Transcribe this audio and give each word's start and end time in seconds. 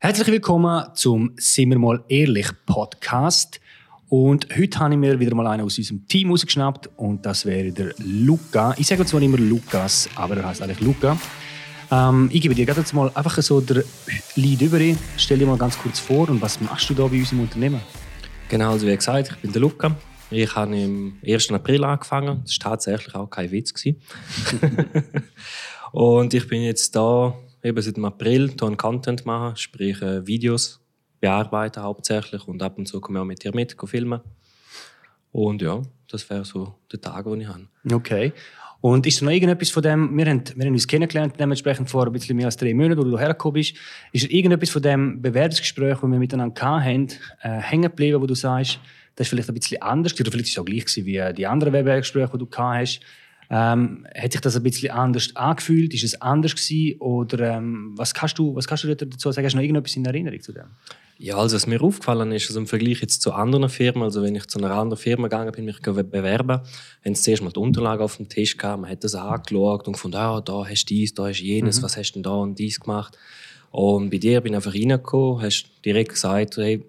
Herzlich 0.00 0.28
willkommen 0.28 0.94
zum 0.94 1.32
Sind 1.38 1.70
wir 1.70 1.78
mal 1.80 2.04
ehrlich 2.08 2.46
Podcast. 2.66 3.60
Und 4.08 4.46
heute 4.56 4.78
habe 4.78 4.94
ich 4.94 5.00
mir 5.00 5.18
wieder 5.18 5.34
mal 5.34 5.48
einen 5.48 5.64
aus 5.64 5.76
unserem 5.76 6.06
Team 6.06 6.30
rausgeschnappt 6.30 6.88
und 6.96 7.26
das 7.26 7.44
wäre 7.44 7.72
der 7.72 7.94
Luca. 7.98 8.76
Ich 8.78 8.86
sage 8.86 9.04
zwar 9.04 9.20
immer 9.20 9.38
Lukas, 9.38 10.08
aber 10.14 10.36
er 10.36 10.46
heißt 10.46 10.62
eigentlich 10.62 10.80
Luca. 10.80 11.18
Ähm, 11.90 12.30
ich 12.32 12.40
gebe 12.40 12.54
dir 12.54 12.64
jetzt 12.64 12.94
mal 12.94 13.10
einfach 13.12 13.42
so 13.42 13.60
der 13.60 13.82
Lead 14.36 14.62
über. 14.62 14.78
Stell 15.16 15.38
dir 15.38 15.46
mal 15.46 15.58
ganz 15.58 15.76
kurz 15.76 15.98
vor 15.98 16.28
und 16.28 16.40
was 16.40 16.60
machst 16.60 16.88
du 16.88 16.94
da 16.94 17.08
bei 17.08 17.18
unserem 17.18 17.40
Unternehmen? 17.40 17.80
Genau, 18.48 18.70
also 18.70 18.86
wie 18.86 18.94
gesagt, 18.94 19.32
ich 19.32 19.36
bin 19.38 19.50
der 19.50 19.62
Luca. 19.62 19.96
Ich 20.30 20.54
habe 20.54 20.78
im 20.78 21.18
1. 21.26 21.50
April 21.50 21.82
angefangen. 21.82 22.42
Das 22.44 22.56
war 22.62 22.70
tatsächlich 22.70 23.16
auch 23.16 23.26
kein 23.26 23.50
Witz. 23.50 23.74
und 25.90 26.34
ich 26.34 26.46
bin 26.46 26.62
jetzt 26.62 26.94
da 26.94 27.34
eben 27.62 27.80
seit 27.82 27.96
dem 27.96 28.04
April 28.04 28.54
Content 28.56 29.26
machen, 29.26 29.56
sprich 29.56 30.00
äh, 30.02 30.26
Videos 30.26 30.80
bearbeiten 31.20 31.82
hauptsächlich 31.82 32.46
und 32.46 32.62
ab 32.62 32.78
und 32.78 32.86
zu 32.86 33.00
komme 33.00 33.18
ich 33.18 33.22
auch 33.22 33.26
mit 33.26 33.44
dir 33.44 33.54
mit 33.54 33.76
filmen. 33.86 34.20
Und 35.32 35.62
ja, 35.62 35.82
das 36.08 36.28
wäre 36.30 36.44
so 36.44 36.74
der 36.90 37.00
Tag, 37.00 37.24
den 37.24 37.40
ich 37.40 37.48
habe. 37.48 37.68
Okay. 37.92 38.32
Und 38.80 39.06
ist 39.06 39.20
noch 39.22 39.32
irgendetwas 39.32 39.70
von 39.70 39.82
dem, 39.82 40.16
wir 40.16 40.26
haben, 40.26 40.44
wir 40.54 40.66
haben 40.66 40.72
uns 40.72 40.86
kennengelernt, 40.86 41.34
dementsprechend 41.38 41.90
vor 41.90 42.06
ein 42.06 42.12
bisschen 42.12 42.36
mehr 42.36 42.46
als 42.46 42.56
drei 42.56 42.72
Monaten, 42.74 43.00
wo 43.00 43.04
du 43.04 43.18
hergekommen 43.18 43.54
bist, 43.54 43.74
ist 44.12 44.30
irgendetwas 44.30 44.70
von 44.70 44.82
dem 44.82 45.20
Bewerbungsgespräch, 45.20 45.98
das 46.00 46.10
wir 46.10 46.18
miteinander 46.18 46.84
hatten, 46.84 47.08
äh, 47.42 47.58
hängen 47.58 47.82
geblieben, 47.82 48.20
wo 48.22 48.26
du 48.26 48.34
sagst, 48.34 48.78
das 49.16 49.26
ist 49.26 49.30
vielleicht 49.30 49.48
ein 49.48 49.54
bisschen 49.56 49.82
anders, 49.82 50.12
oder 50.20 50.30
vielleicht 50.30 50.46
ist 50.46 50.52
es 50.52 50.58
auch 50.58 50.64
gleich 50.64 50.84
wie 50.96 51.32
die 51.34 51.46
anderen 51.46 51.72
Bewerbungsgespräche, 51.72 52.30
die 52.32 52.38
du 52.38 52.46
gehabt 52.46 52.78
hast. 52.78 53.00
Ähm, 53.50 54.06
hat 54.14 54.32
sich 54.32 54.40
das 54.40 54.56
ein 54.56 54.62
bisschen 54.62 54.90
anders 54.90 55.34
angefühlt? 55.34 55.94
Ist 55.94 56.04
es 56.04 56.20
anders 56.20 56.54
gewesen? 56.54 57.00
Oder 57.00 57.56
ähm, 57.56 57.92
was, 57.96 58.12
kannst 58.12 58.38
du, 58.38 58.54
was 58.54 58.66
kannst 58.66 58.84
du 58.84 58.94
dazu 58.94 59.32
sagen? 59.32 59.46
Hast 59.46 59.52
du 59.52 59.56
noch 59.56 59.62
irgendetwas 59.62 59.96
in 59.96 60.04
Erinnerung 60.04 60.40
zu 60.40 60.52
dem? 60.52 60.66
Ja, 61.20 61.36
also 61.36 61.56
was 61.56 61.66
mir 61.66 61.82
aufgefallen 61.82 62.30
ist, 62.30 62.46
also 62.48 62.60
im 62.60 62.68
Vergleich 62.68 63.00
jetzt 63.00 63.22
zu 63.22 63.32
anderen 63.32 63.68
Firmen, 63.68 64.04
also 64.04 64.22
wenn 64.22 64.36
ich 64.36 64.46
zu 64.46 64.58
einer 64.58 64.70
anderen 64.70 65.02
Firma 65.02 65.24
gegangen 65.24 65.50
bin, 65.50 65.64
mich 65.64 65.80
bewerben, 65.80 66.60
haben 67.04 67.14
sie 67.14 67.22
zuerst 67.22 67.42
mal 67.42 67.50
die 67.50 67.58
Unterlagen 67.58 68.04
auf 68.04 68.18
dem 68.18 68.28
Tisch 68.28 68.56
gehabt, 68.56 68.82
man 68.82 68.90
hat 68.90 69.02
das 69.02 69.16
angeschaut 69.16 69.88
und 69.88 69.94
gefunden, 69.94 70.16
ah, 70.16 70.40
da 70.40 70.64
hast 70.64 70.84
du 70.84 70.94
dies, 70.94 71.14
da 71.14 71.26
hast 71.26 71.40
du 71.40 71.44
jenes, 71.44 71.80
mhm. 71.80 71.82
was 71.82 71.96
hast 71.96 72.12
du 72.12 72.14
denn 72.14 72.22
da 72.22 72.34
und 72.34 72.56
dies 72.56 72.78
gemacht. 72.78 73.18
Und 73.72 74.10
bei 74.10 74.18
dir 74.18 74.40
bin 74.40 74.52
ich 74.52 74.56
einfach 74.58 74.74
reingekommen, 74.74 75.42
hast 75.42 75.68
direkt 75.84 76.10
gesagt, 76.10 76.56
hey, 76.56 76.84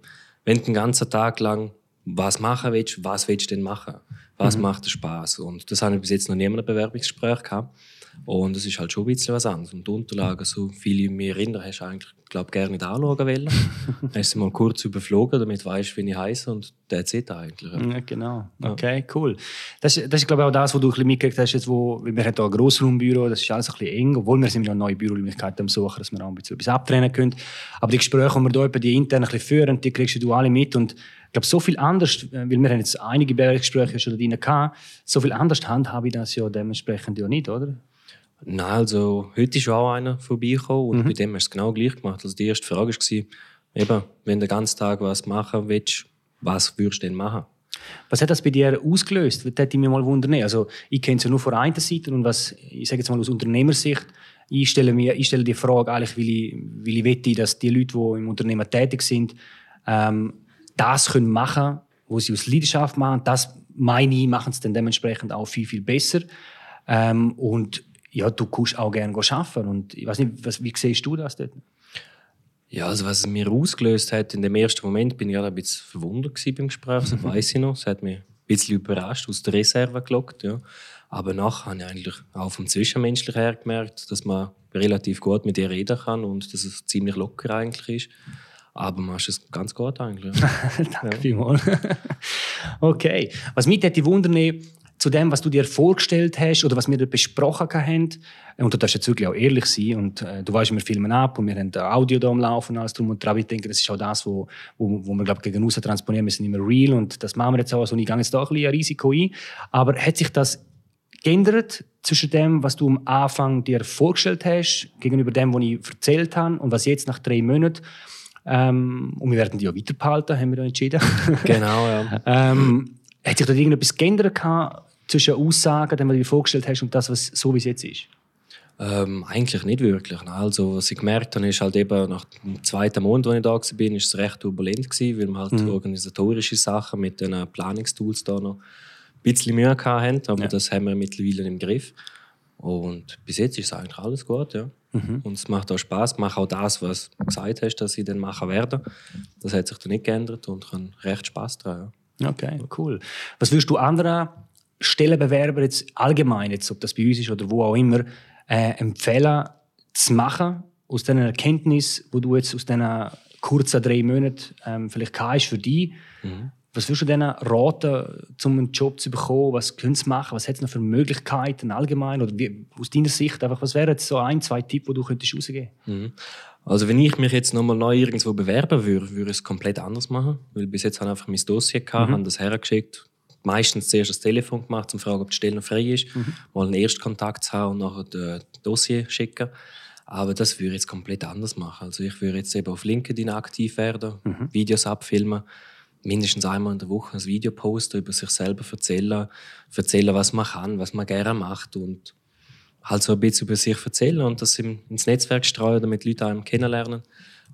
wenn 0.46 0.60
du 0.60 0.66
den 0.66 0.74
ganzen 0.76 1.10
Tag 1.10 1.40
lang 1.40 1.72
was 2.06 2.40
machen 2.40 2.72
willst, 2.72 3.04
was 3.04 3.28
willst 3.28 3.50
du 3.50 3.56
denn 3.56 3.64
machen? 3.64 3.96
Was 4.40 4.56
mhm. 4.56 4.64
macht 4.64 4.90
Spaß? 4.90 5.40
Und 5.40 5.70
das 5.70 5.82
habe 5.82 5.96
ich 5.96 6.02
bis 6.02 6.10
jetzt 6.12 6.30
noch 6.30 6.36
nie 6.36 6.46
in 6.46 6.54
einem 6.54 6.66
Bewerbungsgespräch 6.66 7.44
gehabt. 7.44 7.78
Und 8.26 8.56
es 8.56 8.66
ist 8.66 8.80
halt 8.80 8.92
schon 8.92 9.04
ein 9.04 9.08
bisschen 9.08 9.36
was 9.36 9.46
anderes. 9.46 9.74
Und 9.74 9.86
die 9.88 9.92
Unterlagen, 9.92 10.44
so 10.46 10.70
viele 10.70 11.04
ich 11.04 11.10
mich 11.10 11.30
erinnere, 11.30 11.64
hast 11.64 11.80
du 11.80 11.86
eigentlich, 11.86 12.14
glaube 12.30 12.52
gerne 12.52 12.72
nicht 12.72 12.84
anschauen 12.84 13.18
wollen. 13.18 13.50
hast 14.16 14.32
sie 14.32 14.40
mal 14.40 14.52
kurz 14.52 14.86
überflogen, 14.86 15.40
damit 15.40 15.62
du 15.62 15.66
weißt, 15.66 15.98
wie 15.98 16.10
ich 16.10 16.16
heiße 16.16 16.52
und 16.52 16.74
der 16.90 17.06
zählt 17.06 17.32
eigentlich. 17.32 17.72
Ja. 17.74 18.00
genau. 18.02 18.48
Okay, 18.62 19.04
cool. 19.16 19.36
Das, 19.82 19.96
das 19.96 20.22
ist, 20.22 20.28
glaube 20.28 20.44
ich, 20.44 20.48
auch 20.48 20.52
das, 20.52 20.74
was 20.74 20.82
du 20.82 20.88
ein 20.88 20.92
bisschen 20.92 21.08
mitgekriegt 21.08 21.40
hast, 21.40 21.54
jetzt, 21.54 21.68
wo, 21.68 22.04
wir 22.04 22.24
haben 22.24 22.34
hier 22.34 22.46
ein 22.46 22.52
Grossraumbüro, 22.52 23.30
das 23.30 23.42
ist 23.42 23.52
alles 23.52 23.70
ein 23.70 23.80
bisschen 23.80 23.98
eng, 23.98 24.16
obwohl 24.16 24.40
wir 24.40 24.50
sind 24.50 24.66
ja 24.66 24.76
neue 24.76 24.96
Büroräumlichkeiten 24.96 25.64
am 25.64 25.70
Suchen, 25.70 26.00
dass 26.00 26.12
wir 26.12 26.22
auch 26.22 26.30
ein 26.30 26.36
bisschen 26.36 26.56
etwas 26.56 26.68
abtrennen 26.68 27.12
können. 27.12 27.36
Aber 27.82 27.92
die 27.92 27.98
Gespräche, 27.98 28.40
die 28.40 28.46
wir 28.46 28.70
hier 28.70 28.70
die 28.70 28.94
intern 28.96 29.24
ein 29.24 29.30
bisschen 29.30 29.48
führen, 29.48 29.82
die 29.82 29.92
kriegst 29.92 30.22
du 30.22 30.34
alle 30.34 30.50
mit 30.50 30.76
und 30.76 30.96
ich 31.30 31.34
glaube, 31.34 31.46
so 31.46 31.60
viel 31.60 31.78
anders, 31.78 32.24
äh, 32.32 32.50
weil 32.50 32.58
wir 32.58 32.70
haben 32.70 32.80
jetzt 32.80 33.00
einige 33.00 33.36
Gespräche 33.36 34.00
schon 34.00 34.18
drin 34.18 34.40
gehabt, 34.40 34.76
so 35.06 35.22
viel 35.22 35.32
anders 35.32 35.68
handhabe 35.68 36.08
ich 36.08 36.14
das 36.14 36.34
ja 36.34 36.50
dementsprechend 36.50 37.20
ja 37.20 37.28
nicht, 37.28 37.48
oder? 37.48 37.76
Nein, 38.44 38.66
also 38.66 39.32
heute 39.38 39.60
ist 39.60 39.70
auch 39.70 39.92
einer 39.92 40.18
vorbeigekommen 40.18 40.90
und 40.90 40.98
mhm. 41.00 41.04
bei 41.04 41.14
dem 41.14 41.36
hast 41.36 41.44
du 41.44 41.50
es 41.50 41.52
genau 41.52 41.72
gleich 41.72 41.96
gemacht. 41.96 42.22
Also 42.24 42.36
die 42.36 42.48
erste 42.48 42.66
Frage 42.66 42.92
war, 42.94 43.26
eben, 43.76 44.04
wenn 44.26 44.40
du 44.40 44.48
den 44.48 44.50
ganzen 44.50 44.80
Tag 44.80 45.02
was 45.02 45.28
machen 45.28 45.68
willst, 45.68 46.06
was 46.42 46.76
würdest 46.80 47.04
du 47.04 47.08
denn 47.08 47.16
machen? 47.16 47.46
Was 48.10 48.22
hat 48.22 48.32
das 48.32 48.42
bei 48.42 48.50
dir 48.50 48.82
ausgelöst? 48.84 49.46
Das 49.46 49.54
hätte 49.56 49.78
ich 49.78 49.80
mich 49.80 49.90
mal 49.90 50.04
wundern. 50.04 50.34
Also, 50.42 50.68
ich 50.90 51.02
kenne 51.02 51.18
es 51.18 51.24
ja 51.24 51.30
nur 51.30 51.40
von 51.40 51.54
einer 51.54 51.80
Seite 51.80 52.12
und 52.12 52.24
was, 52.24 52.56
ich 52.72 52.90
sage 52.90 53.02
jetzt 53.02 53.10
mal 53.10 53.20
aus 53.20 53.30
Unternehmersicht, 53.30 54.06
ich 54.50 54.70
stelle, 54.70 54.94
mir, 54.94 55.14
ich 55.16 55.28
stelle 55.28 55.44
die 55.44 55.54
Frage 55.54 55.92
eigentlich, 55.94 56.18
weil 56.18 56.30
ich, 56.30 56.56
weil 56.86 56.98
ich 56.98 57.04
wette, 57.04 57.34
dass 57.34 57.60
die 57.60 57.70
Leute, 57.70 57.94
die 57.94 58.18
im 58.18 58.30
Unternehmen 58.30 58.68
tätig 58.70 59.04
sind, 59.04 59.36
ähm, 59.86 60.34
das 60.80 61.12
können 61.12 61.30
machen, 61.30 61.80
was 62.08 62.26
sie 62.26 62.34
aus 62.34 62.48
Leidenschaft 62.48 62.98
machen. 62.98 63.22
Das 63.24 63.56
meine 63.76 64.16
ich, 64.16 64.28
machen 64.28 64.52
es 64.52 64.60
dann 64.60 64.74
dementsprechend 64.74 65.32
auch 65.32 65.46
viel, 65.46 65.66
viel 65.66 65.82
besser. 65.82 66.22
Ähm, 66.88 67.34
und 67.34 67.84
ja, 68.12 68.30
du 68.30 68.46
kannst 68.46 68.78
auch 68.78 68.92
gerne 68.92 69.16
arbeiten. 69.16 69.68
Und 69.68 69.94
ich 69.94 70.06
weiß 70.06 70.20
nicht, 70.20 70.46
was, 70.46 70.64
wie 70.64 70.74
siehst 70.76 71.06
du 71.06 71.16
das 71.16 71.36
dort? 71.36 71.52
Ja, 72.70 72.88
also 72.88 73.06
was 73.06 73.20
es 73.20 73.28
mir 73.28 73.50
ausgelöst 73.50 74.12
hat, 74.12 74.34
in 74.34 74.42
dem 74.42 74.56
ersten 74.56 74.86
Moment 74.86 75.18
bin 75.18 75.30
ich 75.30 75.38
ein 75.38 75.56
bisschen 75.56 75.86
verwundert 75.88 76.40
beim 76.56 76.68
Gespräch, 76.68 77.10
das 77.10 77.24
weiß 77.24 77.56
ich 77.56 77.62
noch. 77.62 77.74
Es 77.74 77.86
hat 77.86 78.04
mich 78.04 78.18
ein 78.18 78.24
bisschen 78.46 78.76
überrascht, 78.76 79.28
aus 79.28 79.42
der 79.44 79.54
Reserve 79.54 80.02
gelockt. 80.02 80.44
Ja. 80.44 80.62
Aber 81.10 81.34
nachher 81.34 81.72
habe 81.72 81.78
ich 81.78 81.86
eigentlich 81.86 82.16
auch 82.34 82.52
vom 82.52 82.68
Zwischenmenschlichen 82.68 83.42
her 83.42 83.56
gemerkt, 83.56 84.12
dass 84.12 84.24
man 84.24 84.52
relativ 84.74 85.20
gut 85.20 85.46
mit 85.46 85.58
ihr 85.58 85.70
reden 85.70 85.98
kann 85.98 86.24
und 86.24 86.54
dass 86.54 86.64
es 86.64 86.86
ziemlich 86.86 87.16
locker 87.16 87.56
eigentlich 87.56 88.06
ist. 88.06 88.10
Aber 88.80 89.02
man 89.02 89.18
ist 89.18 89.28
es 89.28 89.52
ganz 89.52 89.76
gut 89.76 90.00
eigentlich. 90.00 90.40
Danke 90.78 91.16
ja. 91.16 91.22
vielmals. 91.22 91.62
okay. 92.80 93.30
Was 93.54 93.68
mich 93.68 93.84
hätte 93.84 94.06
wundern 94.06 94.62
zu 94.98 95.10
dem, 95.10 95.30
was 95.34 95.42
du 95.42 95.50
dir 95.50 95.66
vorgestellt 95.66 96.40
hast 96.40 96.64
oder 96.64 96.78
was 96.78 96.88
wir 96.88 97.06
besprochen 97.06 97.68
haben. 97.74 98.10
Und 98.56 98.74
du 98.74 98.78
darfst 98.78 98.96
jetzt 98.96 99.08
wirklich 99.10 99.28
auch 99.28 99.34
ehrlich 99.34 99.66
sein. 99.66 99.96
Und 99.96 100.22
äh, 100.22 100.44
du 100.44 100.54
weißt, 100.54 100.72
wir 100.72 100.80
filmen 100.80 101.12
ab 101.12 101.38
und 101.38 101.48
wir 101.48 101.56
haben 101.56 101.76
Audio 101.76 102.20
da 102.20 102.30
am 102.30 102.40
Laufen 102.40 102.74
und 102.74 102.80
alles 102.80 102.94
drum 102.94 103.10
und 103.10 103.24
dran. 103.24 103.38
Ich 103.38 103.48
denke, 103.48 103.68
das 103.68 103.82
ist 103.82 103.90
auch 103.90 103.98
das, 103.98 104.26
wo, 104.26 104.48
wo, 104.78 105.06
wo 105.06 105.14
wir 105.14 105.26
glaub, 105.26 105.42
gegen 105.42 105.68
transponieren. 105.68 106.26
Wir 106.26 106.32
sind 106.32 106.46
immer 106.46 106.66
real 106.66 106.94
und 106.94 107.22
das 107.22 107.36
machen 107.36 107.56
wir 107.56 107.60
jetzt 107.60 107.74
auch. 107.74 107.82
Also 107.82 107.98
ich 107.98 108.06
gehe 108.06 108.16
jetzt 108.16 108.34
da 108.34 108.40
ein, 108.40 108.48
bisschen 108.48 108.66
ein 108.66 108.72
Risiko 108.72 109.12
ein. 109.12 109.32
Aber 109.72 109.94
hat 109.96 110.16
sich 110.16 110.32
das 110.32 110.66
geändert 111.22 111.84
zwischen 112.02 112.30
dem, 112.30 112.64
was 112.64 112.78
du 112.78 112.88
am 112.88 113.02
Anfang 113.04 113.66
dir 113.66 113.84
vorgestellt 113.84 114.46
hast, 114.46 114.90
gegenüber 115.02 115.32
dem, 115.32 115.54
was 115.54 115.64
ich 115.64 115.86
erzählt 115.86 116.38
habe 116.38 116.60
und 116.60 116.72
was 116.72 116.86
jetzt 116.86 117.10
nach 117.10 117.20
drei 117.20 117.42
Monaten 117.42 117.82
ähm, 118.52 119.14
und 119.20 119.30
wir 119.30 119.38
werden 119.38 119.60
die 119.60 119.70
auch 119.70 119.76
weiterbehalten, 119.76 120.40
haben 120.40 120.56
wir 120.58 120.64
entschieden. 120.64 121.00
Genau, 121.44 121.88
ja. 121.88 122.22
ähm, 122.26 122.96
hat 123.24 123.38
sich 123.38 123.46
da 123.46 123.54
irgendetwas 123.54 123.96
geändert 123.96 124.40
zwischen 125.08 125.36
Aussagen, 125.36 125.96
die 125.96 126.04
du 126.04 126.14
dir 126.14 126.26
vorgestellt 126.26 126.68
hast, 126.68 126.82
und 126.82 126.94
das, 126.96 127.10
was 127.12 127.28
so 127.28 127.54
wie 127.54 127.60
es 127.60 127.66
jetzt 127.66 127.84
ist? 127.84 128.08
Ähm, 128.80 129.24
eigentlich 129.26 129.64
nicht 129.66 129.82
wirklich. 129.82 130.20
Also, 130.22 130.78
was 130.78 130.90
ich 130.90 130.98
gemerkt 130.98 131.36
habe, 131.36 131.48
ist 131.48 131.62
halt 131.62 131.76
eben 131.76 132.10
nach 132.10 132.26
dem 132.44 132.64
zweiten 132.64 133.04
Monat, 133.04 133.46
als 133.46 133.72
ich 133.72 133.78
da 133.78 133.84
war, 133.84 133.96
ist 133.98 134.06
es 134.06 134.18
recht 134.18 134.40
turbulent 134.40 134.90
gewesen, 134.90 135.20
weil 135.20 135.28
wir 135.28 135.38
halt 135.38 135.52
mhm. 135.52 135.70
organisatorische 135.70 136.56
Sachen 136.56 137.02
mit 137.02 137.22
den 137.22 137.46
Planungstools 137.52 138.24
da 138.24 138.40
noch 138.40 138.56
ein 138.56 139.22
bisschen 139.22 139.56
Mühe 139.56 139.70
hatten. 139.70 140.22
Aber 140.28 140.42
ja. 140.42 140.48
das 140.48 140.72
haben 140.72 140.86
wir 140.86 140.96
mittlerweile 140.96 141.48
im 141.48 141.60
Griff. 141.60 141.94
Und 142.58 143.20
bis 143.26 143.38
jetzt 143.38 143.60
ist 143.60 143.74
eigentlich 143.74 143.98
alles 143.98 144.26
gut, 144.26 144.54
ja. 144.54 144.70
Mhm. 144.92 145.22
Und 145.24 145.34
es 145.34 145.48
macht 145.48 145.72
auch 145.72 145.78
Spaß. 145.78 146.14
Ich 146.14 146.18
mache 146.18 146.40
auch 146.40 146.48
das, 146.48 146.82
was 146.82 147.12
du 147.12 147.26
gesagt 147.26 147.62
hast, 147.62 147.76
dass 147.76 147.98
ich 147.98 148.06
dann 148.06 148.18
machen 148.18 148.50
werde. 148.50 148.82
Das 149.40 149.54
hat 149.54 149.68
sich 149.68 149.78
dann 149.78 149.92
nicht 149.92 150.04
geändert 150.04 150.48
und 150.48 150.66
ich 150.66 150.72
habe 150.72 150.90
recht 151.04 151.28
Spaß 151.28 151.60
daran. 151.60 151.92
Ja. 152.20 152.30
Okay, 152.30 152.60
cool. 152.78 153.00
Was 153.40 153.52
würdest 153.52 153.70
du 153.70 153.78
anderen 153.78 154.30
Stellenbewerber 154.82 155.62
jetzt 155.62 155.86
allgemein, 155.96 156.52
jetzt, 156.52 156.70
ob 156.72 156.80
das 156.80 156.94
bei 156.94 157.06
uns 157.06 157.20
ist 157.20 157.30
oder 157.30 157.50
wo 157.50 157.64
auch 157.64 157.76
immer, 157.76 158.04
äh, 158.48 158.72
empfehlen 158.78 159.48
zu 159.94 160.14
machen 160.14 160.64
aus 160.88 161.04
den 161.04 161.18
Erkenntnis, 161.20 162.08
wo 162.12 162.20
du 162.20 162.36
jetzt 162.36 162.56
aus 162.56 162.66
diesen 162.66 163.10
kurzen 163.42 163.82
drei 163.82 164.04
Monaten 164.04 164.56
ähm, 164.66 164.90
vielleicht 164.90 165.20
hast 165.20 165.46
für 165.46 165.58
dich? 165.58 165.94
Mhm. 166.24 166.52
Was 166.80 166.88
würdest 166.88 167.02
du 167.02 167.06
denen 167.08 167.30
raten, 167.30 168.26
um 168.46 168.58
einen 168.58 168.72
Job 168.72 169.02
zu 169.02 169.12
bekommen? 169.12 169.52
Was 169.52 169.76
können 169.76 169.96
sie 169.96 170.08
machen? 170.08 170.34
Was 170.34 170.48
hat 170.48 170.56
es 170.56 170.62
noch 170.62 170.70
für 170.70 170.80
Möglichkeiten 170.80 171.72
allgemein? 171.72 172.22
Oder 172.22 172.32
wie, 172.40 172.68
aus 172.80 172.90
deiner 172.90 173.10
Sicht, 173.10 173.44
einfach, 173.44 173.62
was 173.62 173.76
wären 173.76 173.98
so 173.98 174.18
ein, 174.18 174.42
zwei 174.42 174.62
Tipps, 174.62 174.88
die 174.88 174.94
du 174.94 175.04
könntest 175.04 175.36
rausgeben 175.36 175.72
mhm. 175.86 176.14
Also 176.64 176.88
wenn 176.88 176.98
ich 177.00 177.18
mich 177.18 177.34
jetzt 177.34 177.54
nochmal 177.54 177.76
neu 177.76 177.98
irgendwo 177.98 178.32
bewerben 178.32 178.86
würde, 178.86 179.10
würde 179.10 179.32
ich 179.32 179.38
es 179.38 179.44
komplett 179.44 179.78
anders 179.78 180.10
machen. 180.10 180.40
Weil 180.54 180.68
bis 180.68 180.84
jetzt 180.84 181.02
habe 181.02 181.10
ich 181.10 181.12
einfach 181.12 181.28
mein 181.28 181.42
Dossier 181.46 181.82
gehabt, 181.82 182.12
mhm. 182.12 182.14
habe 182.14 182.24
das 182.24 182.40
hergeschickt, 182.40 183.10
meistens 183.44 183.90
zuerst 183.90 184.12
das 184.12 184.22
Telefon 184.22 184.66
gemacht, 184.66 184.94
um 184.94 185.00
zu 185.00 185.04
fragen, 185.04 185.20
ob 185.20 185.32
die 185.32 185.36
Stelle 185.36 185.58
noch 185.58 185.64
frei 185.64 185.82
ist, 185.82 186.16
mhm. 186.16 186.34
mal 186.54 186.66
einen 186.66 186.76
Erstkontakt 186.76 187.44
zu 187.44 187.52
haben 187.52 187.72
und 187.72 187.78
nachher 187.80 188.06
das 188.06 188.62
Dossier 188.64 189.10
schicken. 189.10 189.50
Aber 190.06 190.34
das 190.34 190.58
würde 190.60 190.68
ich 190.68 190.74
jetzt 190.76 190.88
komplett 190.88 191.26
anders 191.26 191.58
machen. 191.58 191.88
Also 191.88 192.06
ich 192.06 192.22
würde 192.22 192.38
jetzt 192.38 192.56
eben 192.56 192.72
auf 192.72 192.86
LinkedIn 192.86 193.30
aktiv 193.30 193.76
werden, 193.76 194.14
mhm. 194.24 194.48
Videos 194.54 194.88
abfilmen, 194.88 195.44
mindestens 196.04 196.46
einmal 196.46 196.74
in 196.74 196.80
der 196.80 196.90
Woche 196.90 197.18
ein 197.18 197.26
Video 197.26 197.52
posten, 197.52 197.98
über 197.98 198.14
sich 198.14 198.30
selber 198.30 198.64
erzählen, 198.72 199.28
erzählen, 199.76 200.14
was 200.14 200.34
man 200.34 200.46
kann, 200.46 200.80
was 200.80 200.94
man 200.94 201.06
gerne 201.06 201.34
macht 201.34 201.76
und 201.76 202.16
halt 202.84 203.04
so 203.04 203.14
ein 203.14 203.20
bisschen 203.20 203.48
über 203.48 203.56
sich 203.56 203.86
erzählen 203.86 204.22
und 204.22 204.42
das 204.42 204.58
ins 204.60 205.06
Netzwerk 205.06 205.46
streuen, 205.46 205.82
damit 205.82 206.06
Leute 206.06 206.26
einem 206.26 206.44
kennenlernen. 206.44 207.04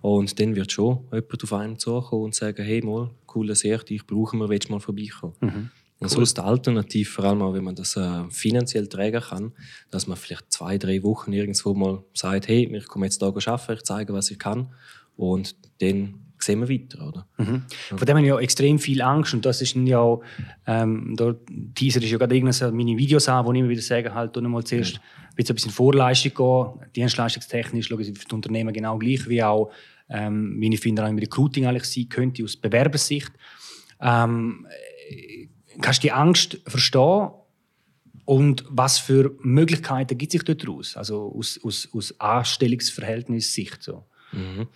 Und 0.02 0.40
dann 0.40 0.56
wird 0.56 0.72
schon 0.72 1.06
jemand 1.12 1.44
auf 1.44 1.54
einen 1.54 1.80
zukommen 1.80 2.26
und 2.26 2.36
sagen, 2.36 2.64
hey, 2.64 2.82
mal, 2.82 3.10
coole 3.26 3.56
Sicht, 3.56 3.90
ich 3.92 4.06
brauche 4.06 4.38
mir, 4.38 4.50
willst 4.50 4.70
du 4.70 4.74
mal 4.74 4.80
vorbeikommen? 4.80 5.34
Mhm. 5.42 5.70
Und 6.00 6.10
so 6.10 6.22
ist 6.22 6.38
die 6.38 6.42
Alternative, 6.42 7.10
vor 7.10 7.26
allem 7.26 7.42
auch, 7.42 7.54
wenn 7.54 7.64
man 7.64 7.76
das 7.76 7.96
äh, 7.96 8.30
finanziell 8.30 8.88
tragen 8.88 9.22
kann, 9.22 9.54
dass 9.90 10.08
man 10.08 10.18
vielleicht 10.18 10.52
zwei, 10.52 10.78
drei 10.78 11.02
Wochen 11.04 11.32
irgendwo 11.32 11.74
mal 11.74 12.04
sagt, 12.14 12.50
hey, 12.50 12.70
ich 12.76 12.88
komme 12.88 13.06
jetzt 13.06 13.22
hier 13.22 13.28
arbeiten, 13.48 13.74
ich 13.74 13.84
zeige, 13.84 14.14
was 14.14 14.30
ich 14.30 14.38
kann. 14.38 14.74
Und 15.16 15.56
dann 15.82 16.25
sehen 16.46 16.62
wir 16.62 16.70
weiter. 16.70 17.08
Oder? 17.08 17.28
Mhm. 17.38 17.64
Von 17.70 18.06
dem 18.06 18.18
habe 18.18 18.22
ich 18.22 18.28
ja 18.28 18.40
extrem 18.40 18.80
viel 18.80 19.02
Angst 19.02 19.34
und 19.34 19.46
das 19.46 19.62
ist 19.62 19.76
ja 19.76 20.00
auch, 20.00 20.24
ähm, 20.66 21.16
der 21.18 21.36
Teaser 21.74 22.02
ist 22.02 22.12
ja 22.12 22.18
gerade 22.18 22.40
meine 22.72 22.98
Videos 22.98 23.28
an, 23.28 23.46
wo 23.46 23.52
ich 23.52 23.60
immer 23.60 23.70
wieder 23.70 23.82
sage, 23.82 24.14
halt 24.14 24.36
mal 24.42 24.64
zuerst 24.64 24.96
mhm. 24.96 25.34
ein 25.38 25.56
bisschen 25.56 25.72
Vorleistung 25.72 26.34
gehen, 26.34 26.88
dienstleistungstechnisch 26.96 27.88
schauen 27.88 28.04
sie 28.04 28.14
für 28.14 28.28
die 28.28 28.36
Unternehmen 28.36 28.74
genau 28.74 28.98
gleich, 28.98 29.28
wie 29.28 29.44
auch, 29.44 29.72
ähm, 30.10 30.56
wie 30.60 30.74
ich 30.74 30.80
finde, 30.80 31.04
auch 31.04 31.10
im 31.10 31.18
Recruiting 31.18 31.66
eigentlich 31.66 31.86
sein 31.86 32.10
könnte 32.10 32.44
aus 32.44 32.56
Bewerbersicht. 32.56 33.32
Ähm, 34.00 34.68
kannst 35.82 36.04
du 36.04 36.08
die 36.08 36.12
Angst 36.12 36.60
verstehen? 36.66 37.30
Und 38.26 38.66
was 38.70 38.98
für 38.98 39.38
Möglichkeiten 39.42 40.18
gibt 40.18 40.34
es 40.34 40.42
sich 40.42 40.58
daraus? 40.58 40.98
Also 40.98 41.32
aus, 41.38 41.60
aus, 41.64 41.88
aus 41.94 42.20
Anstellungsverhältnis-Sicht 42.20 43.84
so? 43.84 44.06
Mhm. 44.32 44.68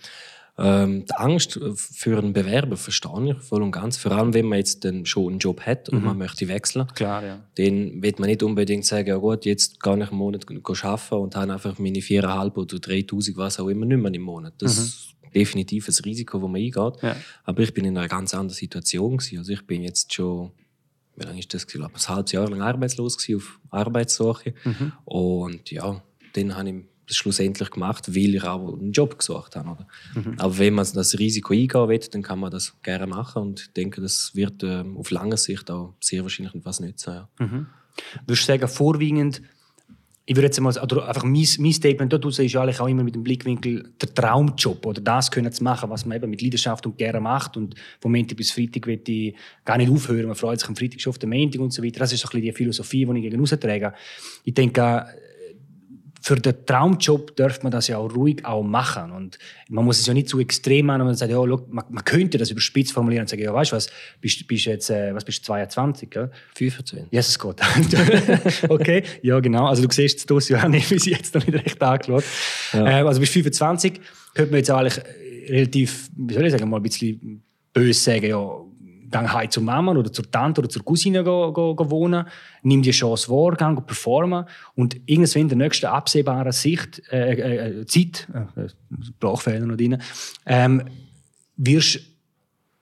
Ähm, 0.60 1.06
die 1.06 1.14
Angst 1.14 1.58
für 1.74 2.18
einen 2.18 2.32
Bewerber 2.32 2.76
verstehe 2.76 3.32
ich 3.32 3.42
voll 3.42 3.62
und 3.62 3.72
ganz. 3.72 3.96
Vor 3.96 4.12
allem, 4.12 4.34
wenn 4.34 4.46
man 4.46 4.58
jetzt 4.58 4.84
dann 4.84 5.06
schon 5.06 5.28
einen 5.28 5.38
Job 5.38 5.62
hat 5.62 5.88
und 5.88 6.00
mhm. 6.00 6.04
man 6.04 6.18
möchte 6.18 6.48
wechseln. 6.48 6.86
Klar, 6.94 7.24
ja. 7.24 7.40
Dann 7.56 8.02
wird 8.02 8.18
man 8.18 8.28
nicht 8.28 8.42
unbedingt 8.42 8.84
sagen, 8.84 9.08
ja 9.08 9.16
gut, 9.16 9.46
jetzt 9.46 9.82
gehe 9.82 9.96
ich 9.96 10.08
einen 10.08 10.16
Monat 10.16 10.46
arbeiten 10.50 11.14
und 11.14 11.34
habe 11.34 11.52
einfach 11.52 11.78
meine 11.78 11.98
4.500 11.98 12.56
oder 12.56 12.76
3.000, 12.76 13.36
was 13.36 13.58
auch 13.58 13.68
immer, 13.68 13.86
nicht 13.86 14.02
mehr 14.02 14.12
im 14.12 14.22
Monat. 14.22 14.54
Das 14.58 14.76
mhm. 14.76 14.84
ist 14.84 15.14
definitiv 15.34 15.88
ein 15.88 16.04
Risiko, 16.04 16.38
das 16.38 16.48
man 16.48 16.60
eingeht. 16.60 17.02
Ja. 17.02 17.16
Aber 17.44 17.62
ich 17.62 17.72
bin 17.72 17.86
in 17.86 17.96
einer 17.96 18.08
ganz 18.08 18.34
anderen 18.34 18.56
Situation. 18.56 19.16
Gewesen. 19.16 19.38
Also 19.38 19.52
ich 19.52 19.66
bin 19.66 19.82
jetzt 19.82 20.12
schon 20.12 20.52
wie 21.16 21.26
lange 21.26 21.38
ist 21.38 21.52
das? 21.52 21.64
Ich 21.64 21.68
glaube, 21.68 21.94
ein 21.94 22.08
halbes 22.08 22.32
Jahr 22.32 22.48
lang 22.48 22.62
arbeitslos 22.62 23.18
gewesen, 23.18 23.36
auf 23.36 23.60
Arbeitssuche. 23.70 24.54
Mhm. 24.64 24.92
Und 25.04 25.70
ja, 25.70 26.02
dann 26.32 26.56
habe 26.56 26.70
ich 26.70 26.74
das 27.10 27.16
schlussendlich 27.16 27.70
gemacht, 27.70 28.14
weil 28.14 28.34
ich 28.34 28.44
auch 28.44 28.78
einen 28.78 28.92
Job 28.92 29.18
gesucht 29.18 29.56
habe. 29.56 29.70
Oder? 29.70 29.86
Mhm. 30.14 30.38
Aber 30.38 30.58
wenn 30.58 30.74
man 30.74 30.86
das 30.94 31.18
Risiko 31.18 31.52
eingehen 31.52 31.88
will, 31.88 31.98
dann 31.98 32.22
kann 32.22 32.38
man 32.38 32.50
das 32.50 32.74
gerne 32.82 33.06
machen 33.06 33.42
und 33.42 33.60
ich 33.60 33.72
denke, 33.72 34.00
das 34.00 34.34
wird 34.34 34.62
äh, 34.62 34.84
auf 34.96 35.10
lange 35.10 35.36
Sicht 35.36 35.70
auch 35.70 35.94
sehr 36.00 36.22
wahrscheinlich 36.22 36.54
etwas 36.54 36.80
nützen. 36.80 37.14
Ja. 37.14 37.28
Mhm. 37.38 37.66
Würdest 38.26 38.48
du 38.48 38.52
sagen, 38.52 38.68
vorwiegend, 38.68 39.42
ich 40.26 40.36
würde 40.36 40.46
jetzt 40.46 40.60
mal, 40.60 40.72
oder 40.78 41.08
einfach 41.08 41.24
mein, 41.24 41.46
mein 41.58 41.72
Statement 41.72 42.12
dort 42.12 42.24
ist 42.24 42.38
eigentlich 42.38 42.78
auch 42.78 42.86
immer 42.86 43.02
mit 43.02 43.16
dem 43.16 43.24
Blickwinkel 43.24 43.92
der 44.00 44.14
Traumjob 44.14 44.86
oder 44.86 45.00
das 45.00 45.28
können 45.28 45.50
zu 45.50 45.64
machen, 45.64 45.90
was 45.90 46.06
man 46.06 46.16
eben 46.16 46.30
mit 46.30 46.40
Leidenschaft 46.40 46.86
und 46.86 46.96
gerne 46.96 47.20
macht 47.20 47.56
und 47.56 47.74
vom 48.00 48.12
Montag 48.12 48.36
bis 48.36 48.52
Freitag 48.52 48.86
will 48.86 49.00
ich 49.04 49.34
gar 49.64 49.76
nicht 49.76 49.90
aufhören, 49.90 50.26
man 50.26 50.36
freut 50.36 50.60
sich 50.60 50.68
am 50.68 50.76
Freitag 50.76 51.00
schon 51.00 51.10
auf 51.10 51.18
den 51.18 51.30
Montag 51.30 51.60
und 51.60 51.72
so 51.72 51.82
weiter. 51.82 51.98
Das 51.98 52.12
ist 52.12 52.20
so 52.20 52.28
ein 52.28 52.30
bisschen 52.30 52.42
die 52.42 52.52
Philosophie, 52.52 53.06
die 53.06 53.18
ich 53.18 53.30
gegen 53.30 53.44
trage. 53.44 53.92
Ich 54.44 54.54
denke, 54.54 55.06
für 56.20 56.36
den 56.36 56.66
Traumjob 56.66 57.34
dürfte 57.34 57.62
man 57.62 57.72
das 57.72 57.88
ja 57.88 57.96
auch 57.96 58.14
ruhig 58.14 58.44
auch 58.44 58.62
machen. 58.62 59.10
Und 59.10 59.38
man 59.68 59.84
muss 59.84 60.00
es 60.00 60.06
ja 60.06 60.14
nicht 60.14 60.28
zu 60.28 60.38
extrem 60.38 60.86
machen, 60.86 61.04
man 61.04 61.14
sagt, 61.14 61.32
ja, 61.32 61.42
look, 61.42 61.72
man, 61.72 61.84
man, 61.88 62.04
könnte 62.04 62.36
das 62.36 62.50
überspitzt 62.50 62.92
formulieren 62.92 63.22
und 63.22 63.28
sagen, 63.28 63.42
ja, 63.42 63.52
weißt 63.52 63.72
du 63.72 63.76
was, 63.76 63.88
bist, 64.20 64.46
bist 64.46 64.66
jetzt, 64.66 64.90
äh, 64.90 65.14
was 65.14 65.24
bist 65.24 65.40
du, 65.40 65.46
22, 65.46 66.10
gell? 66.10 66.30
25. 66.54 67.08
Jesus 67.10 67.38
Gott. 67.38 67.60
okay, 68.68 69.02
ja, 69.22 69.40
genau. 69.40 69.66
Also 69.66 69.86
du 69.86 69.92
siehst 69.92 70.18
das 70.18 70.26
Dossier 70.26 70.58
ja 70.58 70.68
nicht, 70.68 70.90
wie 70.90 70.98
sie 70.98 71.10
jetzt 71.10 71.34
noch 71.34 71.46
nicht 71.46 71.58
recht 71.58 71.82
angeschaut. 71.82 72.24
Ja. 72.72 73.00
Äh, 73.00 73.02
also 73.02 73.20
bist 73.20 73.32
25, 73.32 74.00
könnte 74.34 74.50
man 74.50 74.58
jetzt 74.58 74.70
eigentlich 74.70 75.02
relativ, 75.48 76.10
wie 76.16 76.34
soll 76.34 76.44
ich 76.44 76.52
sagen, 76.52 76.68
mal 76.68 76.76
ein 76.76 76.82
bisschen 76.82 77.42
böse 77.72 77.98
sagen, 77.98 78.26
ja, 78.26 78.60
gang 79.10 79.32
heim 79.32 79.50
zur 79.50 79.62
Mama 79.62 79.92
oder 79.92 80.12
zur 80.12 80.30
Tante 80.30 80.60
oder 80.60 80.68
zur 80.68 80.84
Cousine 80.84 81.24
go, 81.24 81.52
go, 81.52 81.74
go 81.74 81.90
wohnen, 81.90 82.26
nimm 82.62 82.82
die 82.82 82.90
Chance 82.90 83.28
wahr, 83.28 83.56
gang 83.56 83.84
performen 83.86 84.44
und 84.74 84.96
irgendwann 85.06 85.42
in 85.42 85.48
der 85.48 85.58
nächsten 85.58 85.86
absehbaren 85.86 86.52
Sicht, 86.52 87.02
äh, 87.10 87.32
äh, 87.34 87.80
äh 87.80 87.86
Zeit, 87.86 88.28
äh, 88.56 88.68
Sprachfehler 89.02 89.66
noch 89.66 89.76
drin, 89.76 90.00
ähm, 90.46 90.84
wirst 91.56 92.09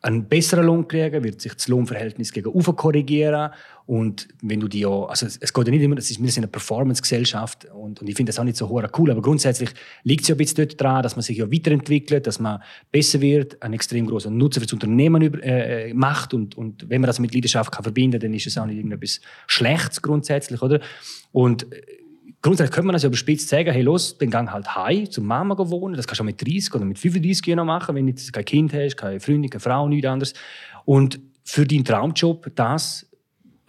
einen 0.09 0.25
besseren 0.25 0.65
Lohn 0.65 0.89
kriegen, 0.89 1.23
wird 1.23 1.41
sich 1.41 1.53
das 1.53 1.69
Lohnverhältnis 1.69 2.33
gegen 2.33 2.51
korrigieren 2.51 3.51
und 3.85 4.29
wenn 4.41 4.59
du 4.59 4.67
die 4.67 4.81
ja, 4.81 5.05
also 5.05 5.27
es 5.27 5.53
geht 5.53 5.67
ja 5.67 5.71
nicht 5.71 5.83
immer, 5.83 5.97
das 5.97 6.11
ist, 6.11 6.23
wir 6.23 6.31
eine 6.37 6.49
Performance-Gesellschaft 6.49 7.67
und, 7.67 8.01
und 8.01 8.09
ich 8.09 8.17
finde 8.17 8.31
das 8.31 8.39
auch 8.39 8.45
nicht 8.45 8.57
so 8.57 8.71
cool, 8.99 9.11
aber 9.11 9.21
grundsätzlich 9.21 9.71
liegt 10.05 10.23
es 10.23 10.29
ja 10.29 10.35
ein 10.35 10.39
bisschen 10.39 10.67
dort 10.67 10.81
dran, 10.81 11.03
dass 11.03 11.15
man 11.17 11.23
sich 11.23 11.37
ja 11.37 11.53
weiterentwickelt, 11.53 12.27
dass 12.27 12.41
man 12.41 12.63
besser 12.91 13.21
wird, 13.21 13.63
einen 13.63 13.75
extrem 13.75 14.07
großen 14.07 14.35
Nutzen 14.35 14.61
für 14.61 14.67
das 14.67 14.73
Unternehmen 14.73 15.21
über, 15.21 15.43
äh, 15.43 15.93
macht 15.93 16.33
und, 16.33 16.57
und 16.57 16.89
wenn 16.89 17.03
man 17.03 17.09
das 17.09 17.19
mit 17.19 17.35
Leidenschaft 17.35 17.71
kann 17.71 17.83
verbinden, 17.83 18.19
dann 18.19 18.33
ist 18.33 18.47
es 18.47 18.57
auch 18.57 18.67
nicht 18.67 18.77
irgendetwas 18.77 19.21
Schlechtes 19.47 20.01
grundsätzlich, 20.01 20.63
oder? 20.63 20.81
Und 21.33 21.71
äh, 21.71 21.83
grundsätzlich 22.43 22.75
könnte 22.75 22.87
man 22.87 22.93
das 22.95 23.03
ja 23.03 23.09
überspitzt 23.09 23.49
sagen, 23.49 23.73
hey, 23.73 23.83
los, 23.83 24.17
dann 24.19 24.31
gang 24.31 24.51
halt 24.51 24.75
heim 24.75 25.11
zum 25.11 25.27
Mama 25.27 25.57
wohnen. 25.59 25.97
Das 25.97 26.07
kannst 26.07 26.21
du 26.21 26.23
auch 26.23 26.27
mit 26.27 26.41
30 26.41 26.75
oder 26.75 26.85
mit 26.85 26.99
35 26.99 27.57
noch 27.57 27.65
machen, 27.65 27.95
wenn 27.95 28.07
du 28.07 28.13
kein 28.33 28.45
Kind 28.45 28.73
hast, 28.73 28.97
keine 28.97 29.21
Freundin, 29.21 29.51
keine 29.51 29.61
Frau, 29.61 29.89
nichts 29.89 30.07
anderes. 30.07 30.35
Und 30.85 31.21
für 31.45 31.67
deinen 31.67 31.85
Traumjob 31.85 32.51
das 32.55 33.09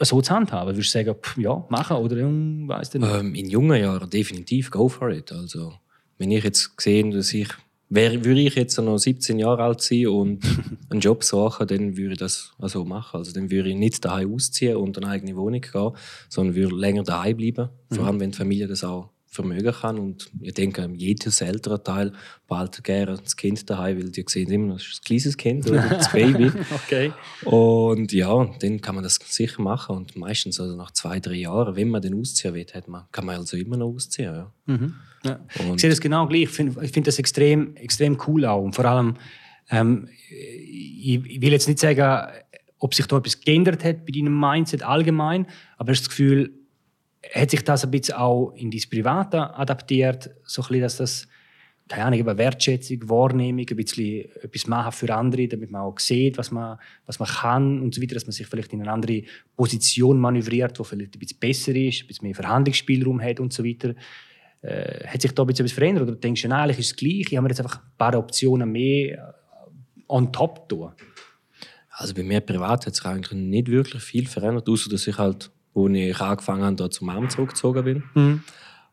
so 0.01 0.21
zu 0.21 0.33
handhaben? 0.33 0.75
Würdest 0.75 0.93
du 0.93 0.99
sagen, 0.99 1.15
pff, 1.21 1.37
ja, 1.37 1.65
machen 1.69 1.97
oder 1.97 2.17
hm, 2.17 2.67
weißt 2.67 2.95
du 2.95 2.99
nicht? 2.99 3.13
Ähm, 3.13 3.35
in 3.35 3.49
jungen 3.49 3.79
Jahren 3.79 4.09
definitiv 4.09 4.71
go 4.71 4.87
for 4.87 5.09
it. 5.09 5.31
Also, 5.31 5.73
wenn 6.17 6.31
ich 6.31 6.43
jetzt 6.43 6.71
sehe, 6.79 7.09
dass 7.09 7.33
ich 7.33 7.49
Wär, 7.91 8.23
würde 8.23 8.41
ich 8.41 8.53
jetzt 8.53 8.77
noch 8.77 8.97
17 8.97 9.39
Jahre 9.39 9.63
alt 9.63 9.81
sein 9.81 10.07
und 10.07 10.43
einen 10.89 10.99
Job 10.99 11.23
suchen, 11.23 11.67
dann 11.67 11.97
würde 11.97 12.13
ich 12.13 12.19
das 12.19 12.53
also 12.59 12.85
machen. 12.85 13.17
Also 13.17 13.33
dann 13.33 13.49
würde 13.49 13.69
ich 13.69 13.75
nicht 13.75 14.05
daheim 14.05 14.33
ausziehen 14.33 14.77
und 14.77 14.97
eine 14.97 15.07
eigene 15.07 15.35
Wohnung 15.35 15.61
gehen, 15.61 15.91
sondern 16.29 16.55
würde 16.55 16.75
länger 16.75 17.03
daheim 17.03 17.37
bleiben. 17.37 17.69
Mhm. 17.89 17.95
Vor 17.95 18.05
allem, 18.05 18.19
wenn 18.19 18.31
die 18.31 18.37
Familie 18.37 18.67
das 18.67 18.83
auch 18.83 19.09
vermögen 19.29 19.71
kann. 19.71 19.99
Und 19.99 20.29
ich 20.41 20.53
denke, 20.53 20.89
jedes 20.95 21.41
ältere 21.41 21.81
Teil 21.83 22.13
behalten 22.47 22.81
gerne 22.83 23.17
das 23.17 23.35
Kind 23.35 23.69
daheim, 23.69 23.97
weil 23.97 24.09
die 24.09 24.25
sehen 24.27 24.51
immer, 24.51 24.73
das 24.73 24.83
ist 24.83 25.01
ein 25.01 25.05
kleines 25.05 25.37
Kind 25.37 25.69
oder 25.69 25.87
das 25.87 26.11
Baby. 26.11 26.51
okay. 26.73 27.13
Und 27.45 28.11
ja, 28.11 28.49
dann 28.59 28.81
kann 28.81 28.95
man 28.95 29.03
das 29.03 29.19
sicher 29.27 29.61
machen. 29.61 29.95
Und 29.95 30.15
meistens 30.15 30.59
also 30.59 30.75
nach 30.75 30.91
zwei, 30.91 31.19
drei 31.19 31.35
Jahren, 31.35 31.75
wenn 31.75 31.89
man 31.89 32.01
den 32.01 32.19
ausziehen 32.19 32.55
will, 32.55 32.65
hat 32.73 32.87
man, 32.87 33.03
kann 33.11 33.25
man 33.25 33.37
also 33.37 33.55
immer 33.55 33.77
noch 33.77 33.87
ausziehen. 33.87 34.33
Ja. 34.33 34.53
Mhm. 34.65 34.95
Ja. 35.23 35.39
ich 35.75 35.81
sehe 35.81 35.89
das 35.89 36.01
genau 36.01 36.27
gleich. 36.27 36.43
Ich 36.43 36.49
finde 36.49 36.87
find 36.87 37.05
das 37.05 37.19
extrem, 37.19 37.75
extrem 37.75 38.17
cool 38.27 38.45
auch. 38.45 38.63
Und 38.63 38.73
vor 38.73 38.85
allem, 38.85 39.15
ähm, 39.69 40.07
ich, 40.29 41.23
ich 41.25 41.41
will 41.41 41.51
jetzt 41.51 41.67
nicht 41.67 41.79
sagen, 41.79 42.31
ob 42.79 42.95
sich 42.95 43.05
da 43.05 43.17
etwas 43.17 43.39
geändert 43.39 43.83
hat 43.83 44.05
bei 44.05 44.11
deinem 44.11 44.39
Mindset 44.39 44.83
allgemein, 44.83 45.45
aber 45.77 45.91
ich 45.91 45.99
habe 45.99 46.07
das 46.07 46.09
Gefühl, 46.09 46.58
hat 47.33 47.51
sich 47.51 47.63
das 47.63 47.83
ein 47.83 47.91
bisschen 47.91 48.15
auch 48.15 48.53
in 48.55 48.71
dein 48.71 48.81
Private 48.89 49.53
adaptiert, 49.55 50.29
so 50.43 50.61
ein 50.61 50.67
bisschen, 50.67 50.81
dass 50.81 50.97
das 50.97 51.27
keine 51.89 52.05
Ahnung, 52.05 52.19
über 52.19 52.37
Wertschätzung, 52.37 53.09
Wahrnehmung, 53.09 53.65
ein 53.67 53.75
bisschen 53.75 54.25
etwas 54.43 54.67
machen 54.67 54.91
für 54.91 55.13
andere, 55.13 55.47
damit 55.47 55.71
man 55.71 55.81
auch 55.81 55.97
sieht, 55.97 56.37
was 56.37 56.51
man, 56.51 56.77
was 57.07 57.17
man 57.17 57.27
kann 57.27 57.81
und 57.81 57.95
so 57.95 58.01
weiter, 58.01 58.13
dass 58.13 58.25
man 58.25 58.31
sich 58.31 58.45
vielleicht 58.45 58.71
in 58.73 58.81
eine 58.81 58.91
andere 58.91 59.23
Position 59.57 60.19
manövriert, 60.19 60.77
wo 60.77 60.83
vielleicht 60.83 61.15
ein 61.15 61.19
bisschen 61.19 61.39
besser 61.39 61.75
ist, 61.75 62.03
ein 62.03 62.07
bisschen 62.07 62.27
mehr 62.27 62.35
Verhandlungsspielraum 62.35 63.19
hat 63.19 63.39
und 63.39 63.51
so 63.51 63.65
weiter. 63.65 63.95
Äh, 64.61 65.07
hat 65.07 65.21
sich 65.21 65.31
da 65.31 65.41
ein 65.41 65.47
bisschen 65.47 65.65
etwas 65.65 65.75
verändert 65.75 66.07
oder 66.07 66.15
denkst 66.15 66.43
du, 66.43 66.51
eigentlich 66.51 66.79
ist 66.79 66.91
es 66.91 66.95
gleich, 66.95 67.25
ich 67.27 67.35
habe 67.35 67.41
mir 67.41 67.49
jetzt 67.49 67.61
einfach 67.61 67.77
ein 67.77 67.91
paar 67.97 68.15
Optionen 68.15 68.71
mehr 68.71 69.17
äh, 69.17 70.03
on 70.07 70.31
top 70.31 70.69
tun? 70.69 70.91
Also 71.89 72.13
bei 72.13 72.23
mir 72.23 72.41
privat 72.41 72.85
hat 72.85 72.95
sich 72.95 73.05
eigentlich 73.05 73.31
nicht 73.31 73.67
wirklich 73.67 74.03
viel 74.03 74.27
verändert, 74.27 74.69
außer 74.69 74.91
dass 74.91 75.07
ich 75.07 75.17
halt 75.17 75.51
wo 75.79 75.87
ich 75.87 76.19
angefangen 76.19 76.63
habe, 76.63 76.75
da 76.75 76.89
zur 76.89 77.07
Mom 77.07 77.29
zurückgezogen 77.29 77.83
bin. 77.83 78.03
Mhm. 78.13 78.43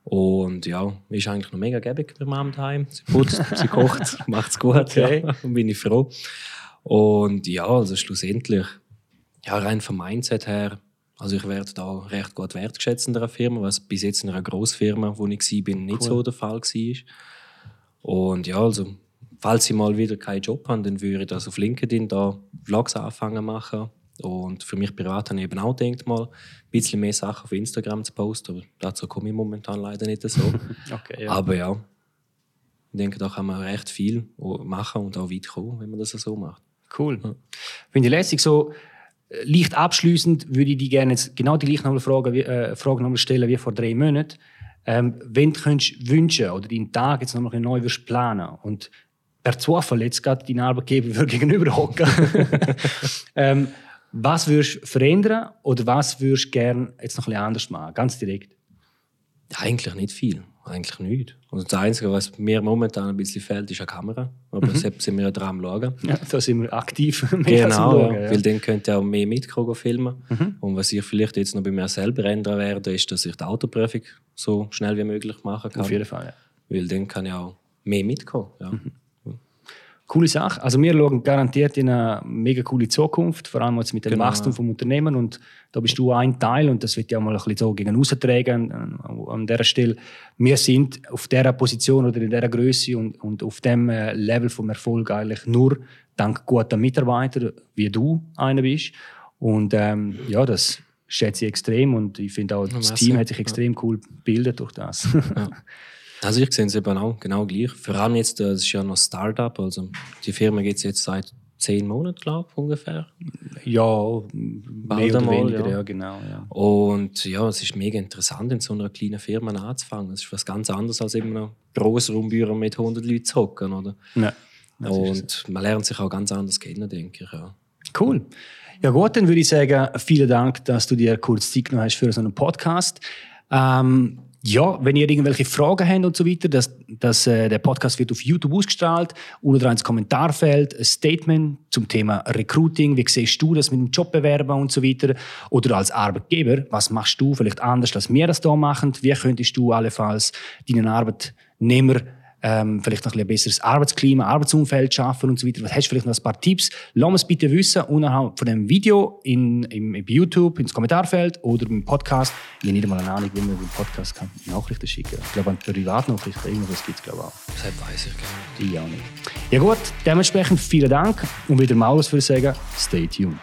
Und 0.05 0.67
ja, 0.67 0.93
ist 1.09 1.27
eigentlich 1.27 1.51
noch 1.51 1.59
mega 1.59 1.81
gäbig 1.81 2.15
bei 2.17 2.25
Mom 2.25 2.53
daheim. 2.53 2.87
Sie 2.89 3.03
putzt, 3.03 3.43
sie 3.57 3.67
kocht, 3.67 4.29
macht 4.29 4.51
es 4.51 4.59
gut. 4.59 4.77
Okay. 4.77 5.25
Ja, 5.27 5.35
und 5.43 5.55
bin 5.55 5.69
ich 5.69 5.79
froh. 5.79 6.11
Und 6.85 7.49
ja, 7.49 7.67
also 7.67 7.97
schlussendlich, 7.97 8.67
ja, 9.45 9.59
rein 9.59 9.81
vom 9.81 9.97
Mindset 9.97 10.47
her, 10.47 10.79
also 11.19 11.35
ich 11.35 11.49
werde 11.49 11.73
da 11.75 11.99
recht 11.99 12.37
gut 12.37 12.55
wertgeschätzt 12.55 13.09
in 13.09 13.15
der 13.15 13.29
Firma, 13.29 13.63
was 13.63 13.81
bis 13.81 14.03
jetzt 14.03 14.23
in 14.23 14.31
einer 14.31 14.43
Grossfirma, 14.43 15.19
wo 15.19 15.27
ich 15.27 15.41
war, 15.41 15.75
nicht 15.75 16.03
cool. 16.03 16.09
so 16.09 16.23
der 16.23 16.33
Fall 16.33 16.61
war. 16.61 16.97
Und 18.03 18.47
ja, 18.47 18.61
also 18.61 18.95
falls 19.41 19.69
ich 19.69 19.75
mal 19.75 19.97
wieder 19.97 20.17
keinen 20.17 20.43
Job 20.43 20.69
habe, 20.69 20.83
dann 20.83 21.01
würde 21.01 21.23
ich 21.23 21.27
das 21.27 21.49
auf 21.49 21.59
LinkedIn 21.59 22.07
da 22.07 22.39
Vlogs 22.63 22.95
anfangen 22.95 23.45
machen 23.45 23.91
und 24.23 24.65
für 24.65 24.77
mich 24.77 24.95
privat 24.95 25.31
habe 25.31 25.41
ich 25.41 25.45
eben 25.45 25.59
auch 25.59 25.77
gedacht, 25.77 26.07
mal 26.07 26.23
ein 26.23 26.71
bisschen 26.71 27.01
mehr 27.01 27.13
Sachen 27.13 27.45
auf 27.45 27.53
Instagram 27.53 28.05
zu 28.05 28.13
posten, 28.13 28.57
aber 28.57 28.63
dazu 28.79 29.07
komme 29.07 29.29
ich 29.29 29.35
momentan 29.35 29.81
leider 29.81 30.07
nicht 30.07 30.23
so. 30.23 30.41
okay, 30.93 31.25
ja. 31.25 31.31
Aber 31.31 31.55
ja, 31.55 31.73
ich 32.93 32.99
denke, 32.99 33.19
da 33.19 33.29
kann 33.29 33.47
man 33.47 33.61
recht 33.61 33.91
viel 33.91 34.29
machen 34.39 35.03
und 35.03 35.19
auch 35.19 35.31
weit 35.31 35.49
kommen, 35.49 35.81
wenn 35.81 35.91
man 35.91 35.99
das 35.99 36.11
so 36.11 36.37
macht. 36.37 36.63
Cool. 36.99 37.21
Ja. 37.23 37.35
Finde 37.91 38.09
ich 38.09 38.11
lässig. 38.11 38.41
So 38.41 38.73
äh, 39.29 39.45
leicht 39.45 39.77
abschließend 39.77 40.55
würde 40.55 40.71
ich 40.71 40.79
dir 40.79 40.89
gerne 40.89 41.13
jetzt 41.13 41.37
genau 41.37 41.57
die 41.57 41.67
gleiche 41.67 42.01
Frage, 42.01 42.47
äh, 42.47 42.77
Frage 42.77 43.03
nochmal 43.03 43.19
stellen 43.19 43.49
wie 43.49 43.57
vor 43.57 43.73
drei 43.73 43.95
Monaten. 43.95 44.39
Ähm, 44.89 45.17
wenn 45.25 45.53
du 45.53 45.61
könntest 45.61 46.09
wünschen 46.09 46.51
oder 46.51 46.69
deinen 46.69 46.93
Tag 46.93 47.21
jetzt 47.21 47.35
nochmal 47.35 47.59
neu 47.59 47.83
wirst 47.83 48.07
planen 48.07 48.49
und 48.63 48.91
per 49.43 49.59
Zufall 49.59 50.03
jetzt 50.03 50.23
gerade 50.23 50.45
deinen 50.47 50.61
Arbeitgeber 50.61 51.27
gegenüber 51.27 51.77
hocken, 51.77 52.09
ähm, 53.37 53.69
Was 54.19 54.49
würdest 54.49 54.83
du 54.83 54.87
verändern 54.87 55.51
oder 55.63 55.87
was 55.87 56.21
würdest 56.21 56.47
du 56.47 56.51
gerne 56.51 56.93
jetzt 57.03 57.19
noch 57.19 57.27
ein 57.27 57.31
bisschen 57.31 57.43
anders 57.43 57.71
machen? 57.71 57.95
Ganz 57.95 58.19
direkt. 58.19 58.57
Eigentlich 59.57 59.95
nicht 59.95 60.13
viel. 60.13 60.43
Eigentlich 60.65 60.99
nicht. 60.99 61.39
Also 61.51 61.65
das 61.65 61.79
Einzige, 61.79 62.11
was 62.11 62.37
mir 62.39 62.61
momentan 62.61 63.11
ein 63.11 63.17
bisschen 63.17 63.41
fehlt, 63.41 63.71
ist 63.71 63.81
eine 63.81 63.87
Kamera. 63.87 64.33
Aber 64.51 64.67
mhm. 64.67 64.73
deshalb 64.73 65.01
sind 65.01 65.19
wir 65.19 65.31
dran 65.31 65.51
am 65.51 65.63
Schauen. 65.63 65.95
Ja, 66.03 66.19
da 66.29 66.41
sind 66.41 66.63
wir 66.63 66.73
aktiv. 66.73 67.27
genau, 67.45 67.71
schauen, 67.71 68.15
ja. 68.15 68.31
weil 68.31 68.43
dann 68.43 68.61
könnt 68.61 68.89
ihr 68.89 68.99
auch 68.99 69.03
mehr 69.03 69.27
mitkommen 69.27 69.75
filmen. 69.75 70.25
Mhm. 70.29 70.57
Und 70.61 70.77
was 70.77 70.93
ich 70.93 71.05
vielleicht 71.05 71.37
jetzt 71.37 71.55
noch 71.55 71.63
bei 71.63 71.71
mir 71.71 71.87
selber 71.87 72.25
ändern 72.25 72.59
werde, 72.59 72.95
ist, 72.95 73.13
dass 73.13 73.27
ich 73.27 73.37
die 73.37 73.45
Autoprüfung 73.45 74.03
so 74.35 74.67
schnell 74.71 74.97
wie 74.97 75.05
möglich 75.05 75.45
machen 75.45 75.71
kann. 75.71 75.83
Auf 75.83 75.91
jeden 75.91 76.07
Fall, 76.07 76.27
ja. 76.27 76.35
Weil 76.69 76.89
dann 76.89 77.07
kann 77.07 77.27
ich 77.27 77.33
auch 77.33 77.57
mehr 77.85 78.05
mitkommen. 78.05 78.51
Ja. 78.61 78.71
Mhm 78.71 78.93
coole 80.07 80.29
Sache. 80.29 80.63
Also 80.63 80.81
wir 80.81 80.93
schauen 80.93 81.23
garantiert 81.23 81.77
in 81.77 81.89
eine 81.89 82.21
mega 82.25 82.63
coole 82.63 82.89
Zukunft, 82.89 83.49
vor 83.49 83.63
allem 83.63 83.77
jetzt 83.79 83.93
mit 83.93 84.05
dem 84.05 84.13
genau. 84.13 84.25
Wachstum 84.25 84.53
vom 84.53 84.71
Unternehmen 84.71 85.17
und 85.17 85.41
da 85.73 85.81
bist 85.81 85.99
du 85.99 86.13
ein 86.13 86.39
Teil 86.39 86.69
und 86.69 86.83
das 86.83 86.97
wird 86.97 87.11
ja 87.11 87.19
auch 87.19 87.23
mal 87.23 87.33
ein 87.33 87.37
bisschen 87.37 87.57
so 87.57 87.75
gegen 87.75 87.97
austragen 87.97 88.73
an, 88.73 89.01
an 89.29 89.47
dieser 89.47 89.65
Stelle. 89.65 89.97
Wir 90.39 90.57
sind 90.57 91.01
auf 91.11 91.27
dieser 91.29 91.53
Position 91.53 92.07
oder 92.07 92.21
in 92.21 92.31
dieser 92.31 92.49
Größe 92.49 92.97
und, 92.97 93.21
und 93.23 93.43
auf 93.43 93.61
dem 93.61 93.89
äh, 93.89 94.13
Level 94.13 94.49
vom 94.49 94.69
Erfolg 94.69 95.11
eigentlich 95.11 95.47
nur 95.47 95.79
dank 96.17 96.47
guter 96.47 96.77
Mitarbeiter, 96.77 97.53
wie 97.75 97.91
du 97.91 98.23
einer 98.37 98.63
bist 98.63 98.93
und 99.39 99.75
ähm, 99.75 100.19
ja, 100.29 100.47
das 100.47 100.81
schätze 101.09 101.45
ich 101.45 101.51
extrem 101.51 101.95
und 101.95 102.19
ich 102.19 102.33
finde 102.33 102.57
auch, 102.57 102.69
das 102.69 102.95
Team 102.95 103.17
hat 103.17 103.29
sich 103.29 103.39
extrem 103.39 103.77
cool 103.83 103.99
gebildet 104.01 104.61
durch 104.61 104.73
das. 104.73 105.09
Ja. 105.37 105.51
Also 106.23 106.41
ich 106.41 106.53
sehe 106.53 106.67
es 106.67 106.75
eben 106.75 106.97
auch 106.99 107.19
genau 107.21 107.47
gleich. 107.47 107.71
Vor 107.71 107.95
allem 107.95 108.17
jetzt, 108.17 108.41
das 108.41 108.63
ist 108.63 108.73
ja 108.73 108.83
noch 108.83 108.97
Startup, 108.97 109.59
also 109.59 109.91
die 110.25 110.33
Firma 110.33 110.63
gibt 110.63 110.79
es 110.79 110.83
jetzt 110.83 111.03
seit 111.03 111.33
zehn 111.59 111.87
Monaten, 111.87 112.21
glaube 112.21 112.49
ich, 112.51 112.57
ungefähr. 112.57 113.07
Ja, 113.65 114.23
mehr 114.33 115.07
oder 115.07 115.21
mal, 115.21 115.31
weniger, 115.33 115.61
ja. 115.61 115.69
ja. 115.69 115.83
genau. 115.83 116.21
Ja. 116.29 116.47
Und 116.49 117.25
ja, 117.25 117.49
es 117.49 117.63
ist 117.63 117.77
mega 117.77 117.99
interessant, 117.99 118.53
in 118.53 118.61
so 118.61 118.75
einer 118.75 118.91
kleinen 118.91 119.19
Firma 119.19 119.53
anzufangen. 119.53 120.13
Es 120.13 120.25
ist 120.25 120.33
was 120.33 120.45
ganz 120.45 120.71
anderes, 120.71 121.01
als 121.01 121.15
in 121.15 121.25
einem 121.25 121.51
Grossraumbüro 121.75 122.55
mit 122.55 122.79
100 122.79 123.05
Leuten 123.05 123.25
zu 123.25 123.37
hocken, 123.37 123.73
oder? 123.73 123.97
Ja, 124.15 124.33
Und 124.79 125.45
man 125.49 125.63
lernt 125.63 125.87
sich 125.87 125.99
auch 125.99 126.11
ganz 126.11 126.31
anders 126.33 126.61
kennen, 126.61 126.89
denke 126.89 127.25
ich. 127.25 127.33
Ja. 127.33 127.55
Cool. 127.99 128.27
Ja 128.83 128.91
gut, 128.91 129.17
dann 129.17 129.27
würde 129.27 129.41
ich 129.41 129.49
sagen, 129.49 129.89
vielen 129.99 130.29
Dank, 130.29 130.65
dass 130.67 130.87
du 130.87 130.97
dir 130.97 131.17
kurz 131.17 131.51
Zeit 131.51 131.67
genommen 131.67 131.87
hast 131.87 131.95
für 131.95 132.13
so 132.13 132.21
einen 132.21 132.35
Podcast. 132.35 133.01
Ähm, 133.51 134.19
ja, 134.47 134.79
wenn 134.81 134.95
ihr 134.95 135.11
irgendwelche 135.11 135.45
Fragen 135.45 135.89
habt 135.89 136.05
und 136.05 136.17
so 136.17 136.25
weiter, 136.25 136.49
das, 136.49 136.73
das, 136.87 137.27
äh, 137.27 137.49
der 137.49 137.59
Podcast 137.59 137.99
wird 137.99 138.13
auf 138.13 138.23
YouTube 138.23 138.53
ausgestrahlt. 138.53 139.13
Unten 139.43 139.69
ins 139.69 139.83
Kommentarfeld 139.83 140.79
ein 140.79 140.85
Statement 140.85 141.59
zum 141.71 141.89
Thema 141.89 142.19
Recruiting. 142.19 142.97
Wie 142.97 143.05
siehst 143.09 143.43
du 143.43 143.55
das 143.55 143.73
mit 143.73 143.81
dem 143.81 143.91
Jobbewerber 143.91 144.55
und 144.55 144.71
so 144.71 144.85
weiter? 144.85 145.15
Oder 145.51 145.77
als 145.77 145.91
Arbeitgeber, 145.91 146.65
was 146.71 146.91
machst 146.91 147.21
du 147.21 147.35
vielleicht 147.35 147.61
anders, 147.61 147.95
als 147.97 148.13
wir 148.13 148.29
das 148.29 148.41
hier 148.41 148.55
machen? 148.55 148.93
Wie 149.01 149.13
könntest 149.13 149.57
du 149.57 149.73
allenfalls 149.73 150.31
deinen 150.69 150.87
Arbeitnehmer 150.87 152.03
ähm, 152.43 152.83
vielleicht 152.83 153.05
noch 153.05 153.15
ein, 153.15 153.27
besseres 153.27 153.61
Arbeitsklima, 153.61 154.25
Arbeitsumfeld 154.25 154.95
schaffen 154.95 155.31
und 155.31 155.39
so 155.39 155.47
weiter. 155.47 155.63
Was 155.63 155.75
hast 155.75 155.87
du 155.87 155.89
vielleicht 155.91 156.07
noch 156.07 156.17
ein 156.17 156.23
paar 156.23 156.41
Tipps? 156.41 156.71
Lass 156.95 157.11
uns 157.11 157.27
bitte 157.27 157.51
wissen 157.51 157.83
unterhalb 157.83 158.39
von 158.39 158.47
dem 158.47 158.69
Video 158.69 159.21
in, 159.25 159.65
im, 159.65 159.95
im 159.95 160.05
YouTube, 160.07 160.59
ins 160.59 160.73
Kommentarfeld 160.73 161.39
oder 161.43 161.67
im 161.67 161.85
Podcast. 161.85 162.33
Ich 162.63 162.69
habe 162.69 162.75
nicht 162.75 162.85
einmal 162.85 163.01
eine 163.01 163.11
Ahnung, 163.11 163.31
wie 163.35 163.41
man 163.41 163.51
im 163.51 163.69
Podcast 163.75 164.15
kann 164.15 164.31
Nachrichten 164.47 164.87
schicken 164.87 165.19
Ich 165.25 165.33
glaube, 165.33 165.51
an 165.51 165.59
Privatnachrichten, 165.59 166.53
irgendwas 166.53 166.85
gibt 166.85 166.99
es 166.99 167.05
glaube 167.05 167.19
ich 167.19 167.25
auch. 167.25 167.33
Das 167.47 167.65
weiß 167.65 168.07
ich 168.07 168.13
gar 168.17 168.27
nicht. 168.59 168.73
Ich 168.73 168.79
auch 168.79 168.89
nicht. 168.89 169.03
Ja 169.51 169.59
gut, 169.59 169.79
dementsprechend 170.05 170.61
vielen 170.61 170.91
Dank 170.91 171.23
und 171.49 171.61
wieder 171.61 171.75
mal 171.75 171.97
was 171.97 172.09
für 172.09 172.21
sagen, 172.21 172.55
stay 172.77 173.07
tuned. 173.07 173.37